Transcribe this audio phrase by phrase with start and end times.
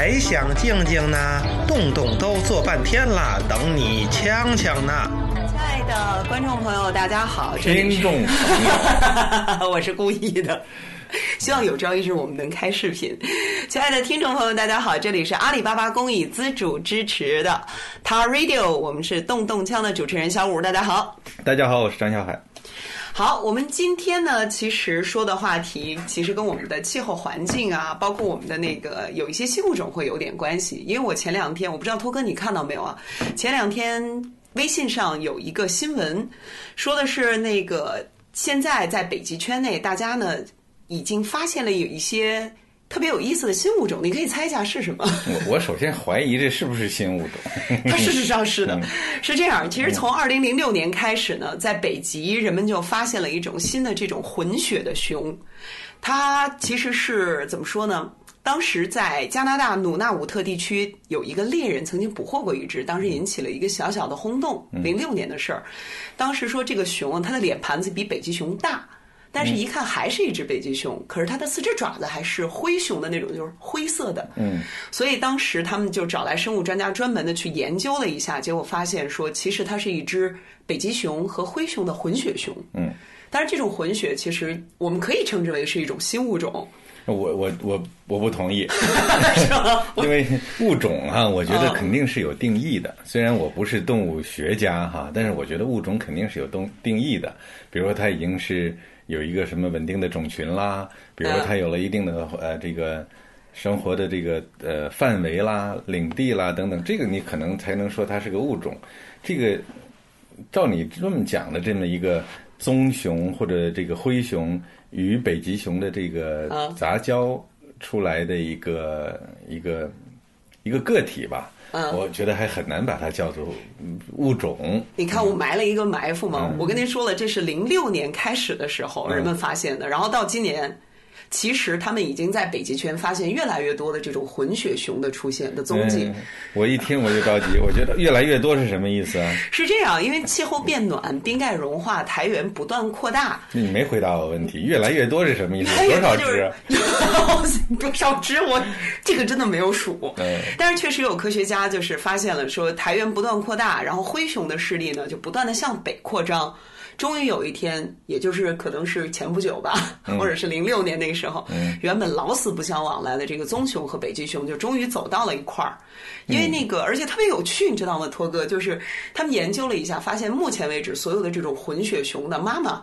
[0.00, 1.18] 还想静静呢？
[1.68, 5.10] 动动都坐半天了，等你锵锵呢。
[5.46, 10.64] 亲爱的观众朋友，大家好，这是听众朋友， 我是故意的，
[11.38, 13.14] 希望有朝一日我们能开视频。
[13.68, 17.60] 亲爱的听众朋友，大家好，这里是阿里巴巴公益资主支持的
[18.02, 21.20] Tar Radio，我们是动动枪的主持人小五，大家好。
[21.44, 22.40] 大家好，我是张小海。
[23.12, 30.76] 好，我们今天呢，其实说的话题其实跟我们的气候环境啊，包括我们的那个有一些新物种会有点关系。
[30.86, 32.96] 因为我前两天，我不知道托哥你看到没有啊？
[33.36, 34.02] 前两天
[34.54, 36.26] 微信上有一个新闻，
[36.76, 40.38] 说的是那个现在在北极圈内，大家呢
[40.86, 42.50] 已经发现了有一些
[42.90, 45.04] 特别有意思的新物种，你可以猜一下是什么？
[45.46, 47.30] 我我首先怀疑这是不是新物种？
[47.88, 48.78] 它事实上是的，
[49.22, 49.70] 是这样。
[49.70, 55.34] 其实从二零零六年开始呢，在北极人们就发现了一种新的这种混血的熊，
[56.00, 58.10] 它其实是怎么说呢？
[58.42, 64.66] 当时在加拿大努纳武特地区有一个猎人曾经捕获过一只，当时引起了一个小小的轰动。
[64.72, 65.62] 零六年的事儿，
[66.16, 68.84] 当时说这个熊啊，它的脸盘子比北极熊大。
[69.32, 74.28] 但是，一看还是一只北极熊，可是它的四只爪子还是灰熊的那种，就是灰色的。
[74.36, 80.34] 嗯，所以当时他们就找来生物专家，专门的去研究了一下，结果发现说，其实它是一只
[80.66, 82.54] 北极熊和灰熊的混血熊。
[82.74, 82.92] 嗯，
[83.30, 86.66] 但是这种混血其实我们可以称之为是一种新物种。
[87.06, 88.68] 我我我我不同意？
[89.96, 90.24] 因为
[90.60, 92.94] 物种哈、我觉得肯定是有定义的。
[93.04, 97.34] 虽然我不是动物学家哈，但是我觉得物种肯定是有动定义的。
[97.70, 98.76] 比如说，它已经是
[99.10, 103.04] 有一个什么稳定的种群啦，比如说它有了一定的呃这个
[103.52, 108.76] 生活的这个呃范围啦、领地啦等等，这个你可能才能说它是个物种。
[109.22, 109.58] 这个
[110.52, 112.24] 照你这么讲的这么一个
[112.58, 117.44] 棕熊或者这个灰熊与北极熊的这个啊杂交
[117.80, 119.90] 出来的一个一个
[120.70, 123.44] 一个个体吧，嗯我觉得还很难把它叫做
[123.80, 124.84] 嗯物种。
[124.94, 130.80] 你看我埋了一个埋伏嘛，嗯我跟您说了，这是零六年开始的时候人们发现的，然后到今年。
[131.30, 136.04] 其实他们已经在北极圈发现越来越多的这种混血熊的出现的踪迹。
[136.04, 136.14] 嗯，
[136.54, 139.36] 我一听我就着急，我觉得越来越多是什么意思啊？
[139.50, 145.76] 是这样，因为气候变暖、冰盖融化、苔原不断扩大，你没回答我问题，越来越多是什么意思？
[145.86, 146.50] 多少只？
[147.78, 148.40] 多少只？
[148.42, 148.62] 我
[149.04, 150.14] 这个真的没有数。
[150.16, 156.54] 嗯但是确实有科学家就是发现了说，苔原不断扩大，然后灰熊的势力呢就不断的向北扩张。
[156.96, 161.46] 终于有一天，也就是可能是前不久吧，或者是零六年那个时候，
[161.82, 165.76] 原本老死不相往来的这个棕熊和北极熊就终于走到了一块儿。
[166.26, 168.46] 因为那个，而且特别有趣，你知道吗，托哥？
[168.46, 168.80] 就是
[169.12, 172.82] 他们研究了一下，发现目前为止所有的这种混血熊的妈妈。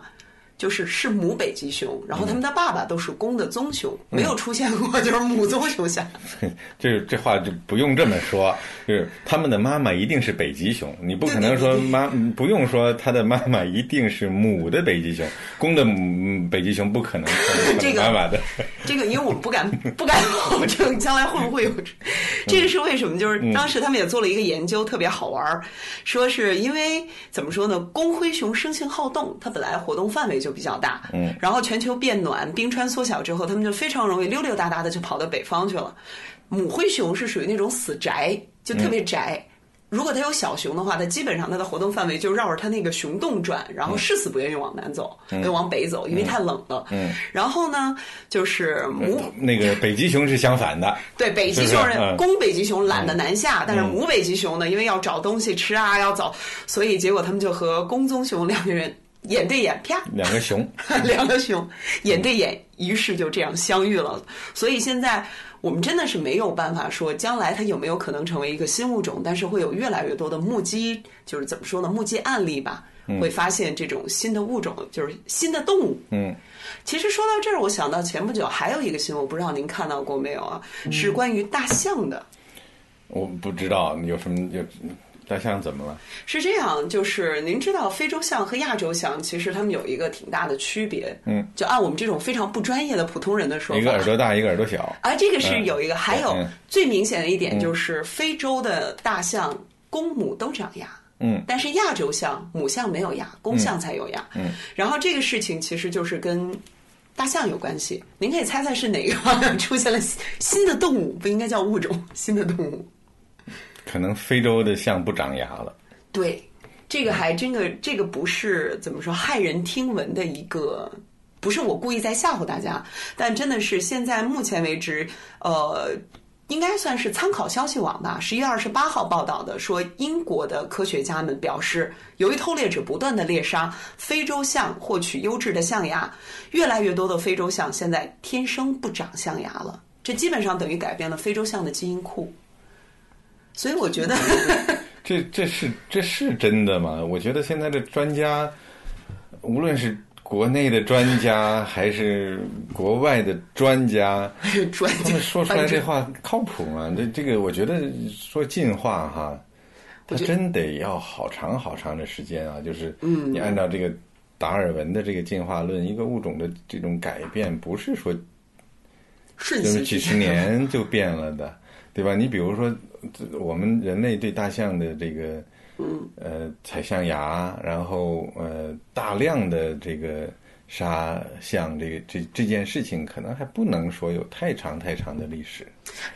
[0.58, 6.06] 就是是母北极熊，然后他们的爸爸都是公的棕熊，没有出现过 就是母棕熊下。
[6.78, 8.54] 这这话就不用这么说，
[8.86, 15.24] 就是他们的妈妈一定是北极熊，你不可能说妈不用说他的妈妈一定是母的北极熊，
[15.58, 18.40] 公的母北极熊不可能是这个妈妈的。
[18.84, 20.20] 这个因为我们不敢不敢
[20.50, 21.70] 保证将来会不会有，
[22.48, 23.16] 这个是为什么？
[23.16, 25.62] 就是当时他们也做了一个研究，特别好玩儿，
[26.04, 27.78] 说是因为怎么说呢？
[27.92, 35.94] 公灰熊生性好动，它本来活动范围就比较大，嗯，然后全球变暖，冰川缩小之后，它们就非常容易溜溜达达的就跑到北方去了。
[36.48, 39.44] 母灰熊是属于那种死宅，就特别宅。
[39.90, 46.84] 如果它有小熊的话，它基本上它的活动范围就绕着它那个熊洞转，然后誓死不愿意往南走，要往北走，因为太冷了。
[46.90, 47.96] 嗯，然后呢，
[48.28, 51.80] 就是母那个 北极熊是相反的，对北极熊
[52.18, 56.34] 公北极熊懒得南下，但是母北极熊呢，因为要找东西吃啊，要走，
[56.66, 60.66] 所以结果他们就和公棕熊两个人眼对眼，啪，两个熊。
[61.04, 61.68] 两个熊
[62.02, 64.22] 眼对眼，于是就这样相遇了。
[64.54, 65.26] 所以现在
[65.60, 72.84] 我们真的是没有办法说将来它有没有可能成为一个新物种，但是会有越来越多的目击，就是怎么说呢，目击案例吧，
[73.20, 76.00] 会发现这种新的物种，就是新的动物。
[76.10, 76.34] 嗯，
[76.84, 80.60] 其实说到这儿，我想到前不久还有一个新闻，我不知道您看到过没有啊？
[80.90, 82.24] 是关于大象的。
[83.08, 84.62] 我不知道有什么有
[85.28, 85.98] 大象怎么了？
[86.26, 91.16] 是这样，就是您知道非洲象和亚洲象其实它们有一个挺大的区别。
[91.26, 94.96] 嗯，就按我们这种非常不专业的普通人的说法，一个耳朵大，一个耳朵小。
[95.02, 99.56] 啊，这个是有一个，还有嗯最明显的一点就是非洲的大象
[99.90, 100.88] 公母都长牙。
[101.20, 104.24] 嗯，但是亚洲象母象没有牙，公象才有牙。
[104.34, 106.50] 嗯，然后这个事情其实就是跟
[107.16, 108.02] 大象有关系。
[108.18, 111.14] 您可以猜猜是哪个方向 出现了新新的动物？
[111.14, 112.88] 不应该叫物种，新的动物。
[113.90, 115.74] 可能非洲的象不长牙了。
[116.12, 116.42] 对，
[116.88, 120.90] 这个还真的，这个不是怎么说骇人听闻的一个，
[121.40, 122.84] 不是我故意在吓唬大家，
[123.16, 125.08] 但真的是现在目前为止，
[125.40, 125.90] 呃，
[126.48, 136.10] 应该算是参考消息网吧，十一月二十八号报道的，说英国的科学家们表示，由于偷猎者不断的猎杀非洲象，获取优质的象牙，
[136.52, 142.32] 越来越多的非洲象现在天生不长象牙了，这基本上等于改变了非洲象的基因库。
[143.58, 144.14] 所以我觉得，
[145.02, 147.04] 这这是这是真的吗？
[147.04, 148.48] 我觉得现在的专家，
[149.42, 149.98] 无论是。
[150.22, 152.38] 国内的专家还是
[152.74, 154.30] 国外的专家，
[154.70, 156.94] 专家说出来这话靠谱吗？
[156.94, 159.42] 这这个，我觉得说进化哈，
[160.06, 162.60] 它真得要好长好长的时间啊。
[162.60, 163.90] 就是你按照这个
[164.36, 168.12] 达尔文的这个进化论，一个物种的这种改变，不是说
[169.38, 171.56] 就是几十年就变了的，
[171.94, 172.14] 对吧？
[172.14, 172.70] 你比如说，
[173.38, 175.42] 我们人类对大象的这个。
[175.80, 180.28] 嗯，呃，采象牙，然后呃，大量的这个
[180.66, 185.64] 杀象，这个这这件事情，可能还不能说有太长太长的历史。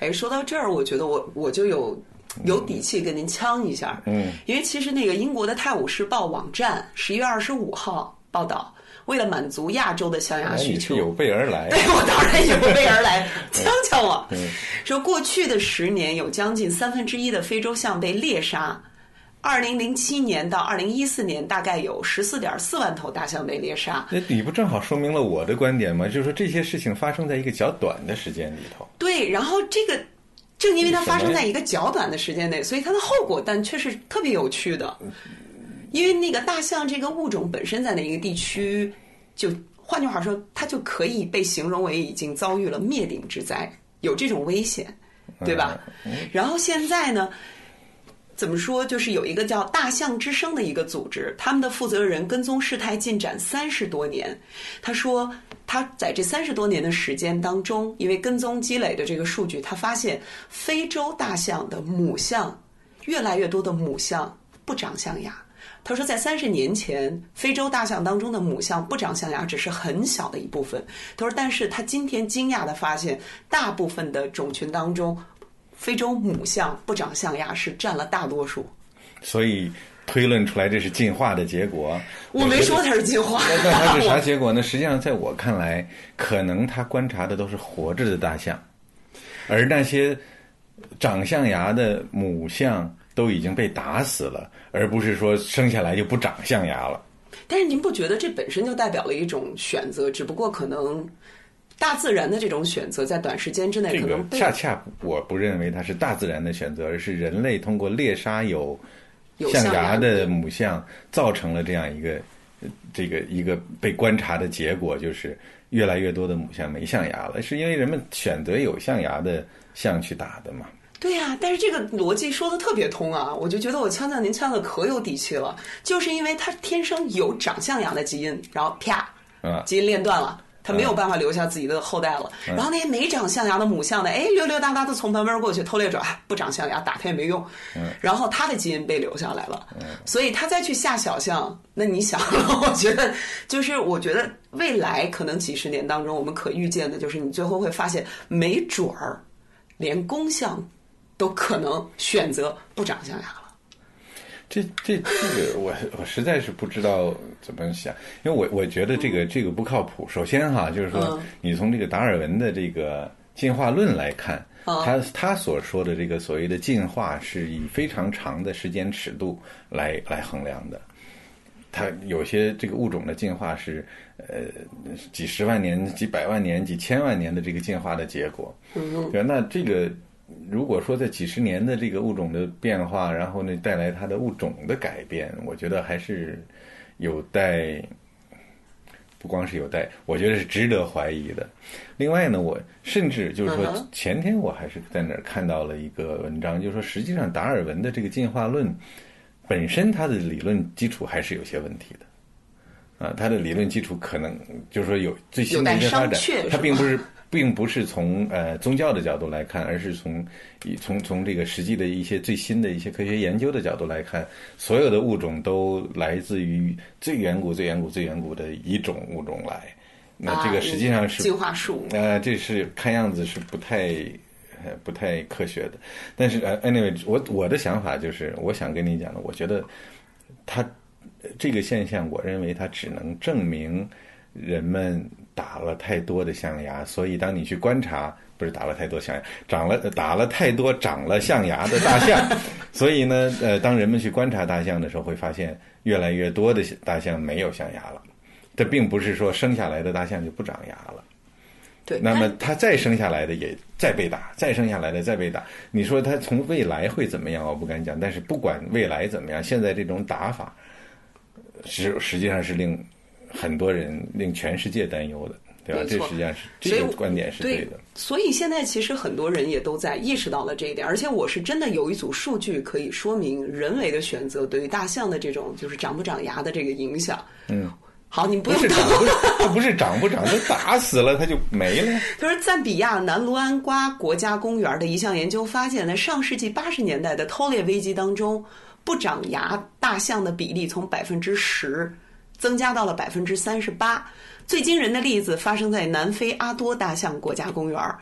[0.00, 1.96] 哎，说到这儿，我觉得我我就有
[2.44, 4.02] 有底气跟您呛一下。
[4.06, 8.74] 嗯，因为其实那个英国的《泰晤士报》网站十一月二十五号报道，
[9.06, 11.68] 为了满足亚洲的象牙需求，有备而来。
[11.70, 14.26] 对我当然有备而来，呛呛我。
[14.84, 18.80] 说过去的十年，有将近三分之一的非洲象被猎杀。
[19.44, 24.06] 二零零七年到二零一四年，大概有十四点四万头大象被猎杀。
[24.08, 26.06] 那你不正好说明了我的观点吗？
[26.06, 28.88] 就是说这些事情发生在一个较短的时间里头。
[28.98, 30.00] 对，然后这个
[30.58, 34.96] 正因为它发生在一个较短的时间内，所以它的后果但却是特别有趣的。
[35.92, 38.92] 因为那个大象这个物种本身在那一个地区，
[39.36, 44.92] 就换句话说，它就可以被形容为已经遭遇了灭顶之灾，有这种危险，
[45.44, 45.78] 对吧？
[46.32, 47.30] 然后现在呢？
[48.34, 48.84] 怎么说？
[48.84, 54.36] 就是有一个叫“大象之声”的一个组织，他们的负责人跟踪事态进展三十多年。
[54.80, 55.32] 他说，
[55.64, 62.58] 他在这三十多年的时间当中，因为跟踪积累的这个数据，他发现非洲大象的母象
[63.04, 65.32] 越来越多的母象不长象牙。
[65.84, 70.84] 他说，在三十年前，非洲大象当中的母象不长象牙只是很小的一部分。
[71.16, 73.18] 他说，但是他今天惊讶地发现，
[73.48, 75.16] 大部分的种群当中。
[75.74, 78.64] 非洲母象不长象牙是占了大多数，
[79.20, 79.68] 所以
[80.06, 82.00] 推论出来这是进化的结果。
[82.30, 84.62] 我没说它是进化，那它是啥 结果呢？
[84.62, 88.56] 实际上，在我看来，可能他观察的都是活着的大象，
[89.48, 90.16] 而那些
[91.00, 97.00] 长象牙的母象都已经被打死了，而不是说生下来就不长象牙了。
[97.46, 100.10] 但是您不觉得这本身就代表了一种选择？
[100.10, 101.08] 只不过可能。
[101.78, 108.78] 大自然的这种选择，在短时间之内可能恰恰我不认为它是大自然的选择，而是人类通过猎杀有
[109.50, 112.20] 象牙的母象，造成了这样一个
[112.92, 115.36] 这个一个被观察的结果，就是
[115.70, 119.44] 越来越多的母象没象牙了，是因为人们选择有象牙的
[119.74, 120.66] 象去打的嘛？
[121.02, 129.10] 对呀，但是这个逻辑说的特别通啊，我就觉得我枪枪您枪的可有底气了，就是因为他天生有长象牙的基因，然后啪，
[129.66, 130.40] 基因链断了。
[130.64, 137.44] 他没有办法留下自己的后代了，然后那些没长象牙的母象的，哎，溜溜达达的从旁边过去偷猎者不长象牙，打它也没用，
[138.00, 139.66] 然后他的基因被留下来了，
[140.06, 142.20] 所以他再去下小象，那你想，
[142.62, 143.12] 我觉得
[143.48, 149.20] 就是我觉得未来可能几十年当中，我们可预见的就是你最后会发现，没准儿
[149.78, 150.64] 连公象
[151.22, 153.54] 都可能选择不长象牙了。
[154.48, 157.94] 这这这个我我实在是不知道怎么想，
[158.24, 160.04] 因为我我觉得这个这个不靠谱。
[160.08, 170.80] 首先哈，就是说你从这个达尔文的这个进化论来看，他他所说的这个所谓的进化是以非常长的时间尺度来来衡量的。
[171.70, 174.38] 它有些这个物种的进化是呃
[175.12, 178.52] 几十万年、几百万年、几千万年的这个进化的结果。
[179.12, 179.88] 对，那这个。
[180.52, 186.44] 如果说在几十年的这个物种的变化，然后呢带来它的物种的改变，我觉得还是
[186.98, 187.82] 有待，
[189.18, 191.48] 不光是有待，我觉得是值得怀疑的。
[191.96, 198.72] 另外呢，我甚至就是说，前天我还是在哪儿看到了一个文章，就是说，实际上达尔文的这个进化论
[199.48, 203.06] 本身，它的理论基础还是有些问题的。
[203.06, 204.38] 啊，它的理论基础可能
[204.70, 207.00] 就是说有最新的一些发展，它并不是。
[207.32, 210.22] 并不是从呃宗教的角度来看，而是从
[210.78, 214.26] 从从这个实际的一些最新的一些科学研究的角度来看，
[214.58, 219.62] 所有的物种都来自于最远古、最远古、最远古的一种物种来。
[220.18, 221.86] 那这个实际上是进化树。
[221.92, 223.94] 呃，这是看样子是不太
[224.84, 225.72] 不太科学的。
[226.14, 229.64] 但是呃，anyway，我我的想法就是，我想跟你讲的，我觉得
[230.44, 230.62] 它
[231.38, 233.88] 这个现象，我认为它只能证明
[234.34, 235.02] 人们。
[235.42, 242.24] 打了太多的象牙，所以当你去观察，不是打了太多象牙，长了打了太多长了象牙的大象，
[242.70, 248.00] 所以呢，呃，当人们去观察大象的时候，会发现越来越多的大象没有象牙了。
[248.54, 251.02] 这并不是说生下来的大象就不长牙了。
[251.84, 255.42] 对，那么它再生下来的也再被打，再生下来的再被打。
[255.72, 257.44] 你说它从未来会怎么样？
[257.44, 257.98] 我不敢讲。
[257.98, 260.54] 但是不管未来怎么样，现在这种打法，
[261.64, 262.78] 实实际上是令
[263.32, 265.34] 很多人、令全世界担忧的，
[265.64, 265.82] 对吧？
[265.88, 267.78] 这实际上是这个观点是对的。
[267.94, 277.24] 所以现在其实很多人也都在意识到了这一点，而且我是真的有一组数据可以说明人为的选择对于大象的这种就是长不长牙的这个影响。
[277.48, 277.70] 嗯。
[278.14, 278.78] 好，你不用长，
[279.38, 281.98] 它不是长不长，它打死了它就没了。
[282.18, 288.44] 他说，赞比亚南卢安瓜国家公园的一项研究发现，在上世纪八十年代的偷猎危机当中，
[288.84, 291.90] 不长牙大象的比例从百分之十
[292.42, 294.04] 增加到了百分之三十八。
[294.48, 297.96] 最惊人的例子发生在南非阿多大象国家公园儿，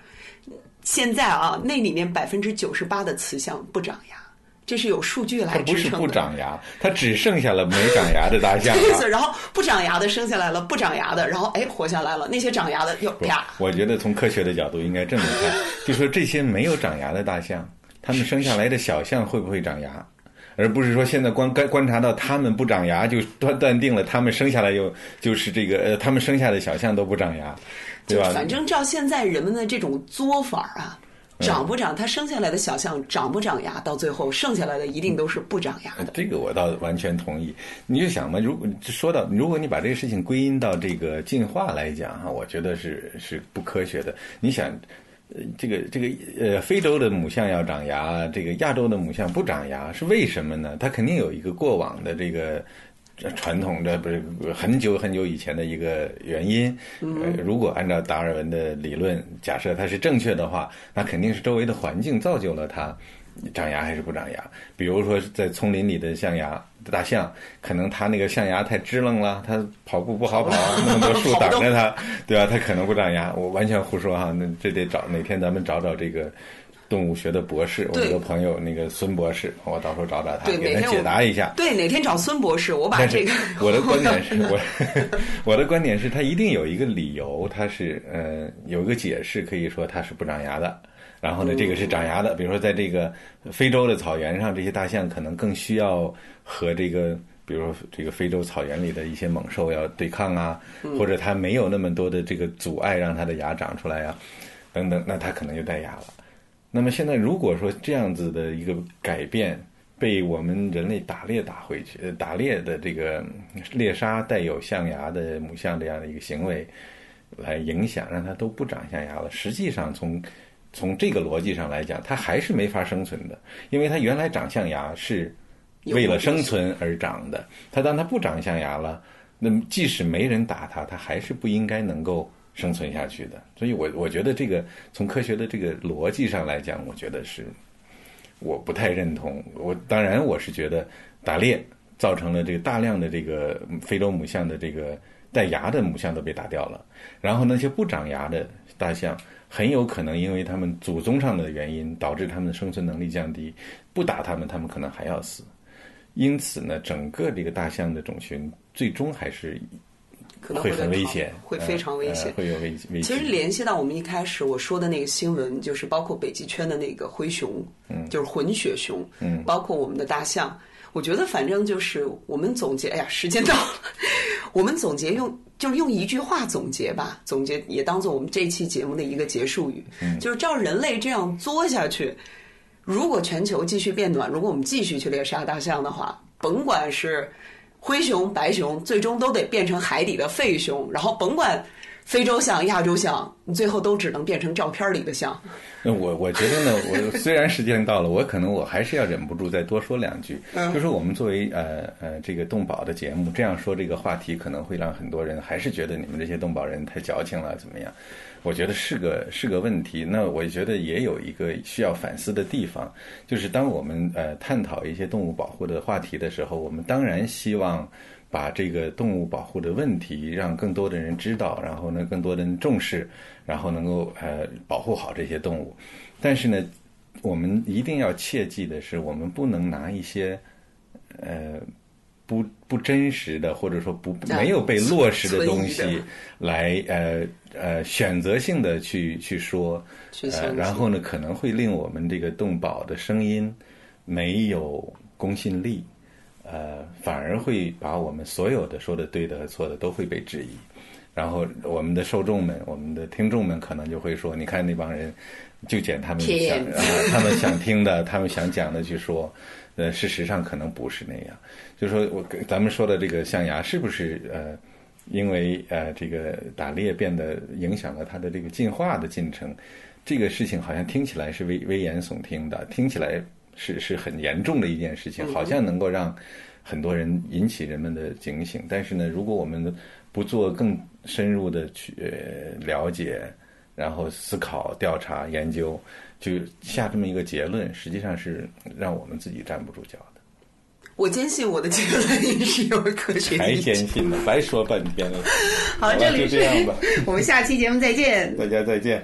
[0.83, 4.17] 现在啊，那里面百分之九十八的雌象不长牙。
[4.65, 5.99] 这是有数据来支撑的。
[5.99, 8.75] 不是不长牙，它只剩下了没长牙的大象。
[8.81, 12.27] 意思，然后不长牙的生下来了，不长牙的，然后哎活下来了。
[12.27, 13.45] 那些长牙的又啪。
[13.59, 15.53] 我觉得从科学的角度应该这么看，
[15.87, 17.69] 就说这些没有长牙的大象，
[18.01, 20.07] 它们生下来的小象会不会长牙，
[20.57, 27.55] 而不是说现在观观观察到他们不长牙，就断断定了他们生下来又就是这个呃，他们生下的小象都不长牙，
[28.07, 28.31] 对吧？
[28.31, 30.99] 反正照现在人们的这种作法啊。
[31.43, 31.97] 长不长？
[31.97, 33.81] 它生下来的小象长不长牙？
[33.81, 36.13] 到最后剩下来的一定都是不长牙的。
[36.13, 37.55] 这个我倒完全同意。
[37.87, 44.15] 你就想嘛，如果说到如果你把这个事情归因到这个进化来讲哈，我觉得是是不科学的。
[44.39, 44.71] 你想，
[45.57, 46.09] 这个这个
[46.39, 50.77] 呃，非洲的母象要长牙，这个亚洲的母象不长牙，是为什么呢？
[50.79, 52.65] 它肯定有一个过往的这个。
[53.37, 54.23] 传统的不是
[54.55, 56.75] 很久很久以前的一个原因。
[57.01, 62.97] 呃，如果按照达尔文的理论，假设它是正确的话，那肯定是周围的环境造就了它
[63.55, 64.51] 长牙还是不长牙。
[64.77, 70.51] 比如说，在丛林里的象牙大象，可能它那个象牙太支棱了，它跑步不好跑，
[70.87, 71.95] 那么多树挡着它，
[72.27, 72.47] 对吧？
[72.51, 73.33] 它可能不长牙。
[73.35, 76.31] 我完全胡说哈，那这得找哪天咱们找找这个。
[76.89, 81.53] 动物学的博士，我有个朋友，那个孙博士，我到时候找找他，给他解答一下。
[81.57, 83.31] 对，哪天找孙博士，我把这个。
[83.63, 84.59] 我的观点是我，
[85.45, 90.83] 我的观点是他一定有一个理由，他是呃有一个解释，可以说他是不长牙的。
[91.21, 93.13] 然后呢，这个是长牙的，比如说在这个
[93.53, 96.13] 非洲的草原上，这些大象可能更需要
[96.43, 100.59] 和这个，比如说这个非洲草原里的一些猛兽要对抗啊，
[100.99, 104.17] 或者它没有那么多的这个阻碍让它的牙长出来呀，
[104.73, 106.05] 等等，那它可能就带牙了。
[106.71, 109.61] 那么现在，如果说这样子的一个改变
[109.99, 113.23] 被我们人类打猎打回去，呃，打猎的这个
[113.73, 116.67] 猎杀带有象牙的母象这样的一个行为
[117.37, 120.23] 来影响，让它都不长象牙了，实际上从
[120.73, 123.39] 从这个逻辑上来讲，它还是没法生存的，
[123.71, 125.35] 因为它原来长象牙是
[125.85, 129.03] 为了生存而长的，它当它不长象牙了，
[129.39, 132.31] 那么即使没人打它，它还是不应该能够。
[132.53, 134.63] 生存下去的，所以我我觉得这个
[134.93, 137.47] 从科学的这个逻辑上来讲，我觉得是
[138.41, 139.43] 我不太认同。
[139.55, 140.87] 我当然我是觉得
[141.23, 141.65] 打猎
[141.97, 144.99] 造成了这个大量的这个非洲母象的这个
[145.33, 146.85] 带牙的母象都被打掉了，
[147.21, 148.47] 然后那些不长牙的
[148.77, 149.17] 大象
[149.53, 153.53] 很有可能因为他们祖宗上的原因导致他们的生存能力降低，
[153.93, 155.43] 不打他们，他们可能还要死。
[156.15, 159.61] 因此呢，整个这个大象的种群最终还是。
[160.41, 163.03] 可能会很危险，会非常危险，会有危危险。
[163.03, 170.59] 其实联系到我们一开始我说的那个新闻，就是包括北极圈的那个灰熊，嗯，就是混血熊，嗯，包括我们的大象。
[170.93, 173.75] 我觉得反正就是我们总结，哎呀，时间到了，
[174.55, 179.85] 我们总结用就是用一句话总结吧，总结也当做我们这期节目的一个结束语，
[180.21, 182.13] 就是照人类这样作下去，
[182.83, 187.31] 如果全球继续变暖，如果我们继续去猎杀大象的话，甭管是。
[187.83, 191.65] 灰熊、白熊最终都得变成海底的废熊，然后甭管
[192.11, 195.41] 非洲象、亚洲象，你最后都只能变成照片里的象。
[195.81, 200.37] 那我我觉得呢，我 虽然时间到了，我可能我还是要忍不住再多说两句。
[200.55, 207.93] 嗯，就是我们作为呃呃这个动保的节目，这样说这个话题可能会让很多人还是觉得你们这些动保人太矫情了，怎么样？
[208.43, 210.05] 我觉得是个是个问题。
[210.05, 212.93] 那我觉得也有一个需要反思的地方，
[213.29, 217.89] 就是当我们呃探讨一些动物保护的话题的时候，我们当然希望
[218.31, 223.09] 把这个动物保护的问题让更多的人知道，然后呢更多的人重视，
[223.45, 225.75] 然后能够呃保护好这些动物。
[226.21, 226.65] 但是呢，
[227.23, 230.39] 我们一定要切记的是，我们不能拿一些
[231.19, 231.61] 呃
[232.27, 236.01] 不不真实的，或者说不没有被落实的东西，
[236.39, 239.85] 来呃呃选择性的去去说，
[240.23, 243.53] 呃，然后呢可能会令我们这个动保的声音
[244.05, 245.83] 没有公信力，
[246.51, 250.51] 呃，反而会把我们所有的说的对的和错的都会被质疑，
[251.15, 255.13] 然后我们的受众们、我们的听众们可能就会说，你看那帮人
[255.69, 259.33] 就捡他们想啊他们想听的、 他们想讲的去说。
[259.77, 261.35] 呃，事实上可能不是那样。
[261.81, 264.59] 就是说我咱们说的这个象牙，是不是呃，
[265.07, 269.55] 因为呃这个打猎变得影响了它的这个进化的进程？
[270.05, 273.23] 这个事情好像听起来是危危言耸听的，听起来
[273.57, 276.15] 是是很严重的一件事情，好像能够让
[276.63, 278.65] 很多人引起人们的警醒。
[278.69, 279.75] 但是呢，如果我们
[280.13, 281.95] 不做更深入的去
[282.61, 283.23] 了解，
[283.75, 285.81] 然后思考、调查、研究。
[286.21, 290.21] 就下这么一个结论，实际上是让我们自己站不住脚的。
[290.97, 294.19] 我坚信我的结论也是有科学 还坚信呢？
[294.27, 295.19] 白说半天了。
[295.79, 296.47] 好，这里是，
[297.09, 298.37] 我们下期节目再见。
[298.37, 299.03] 大家再见。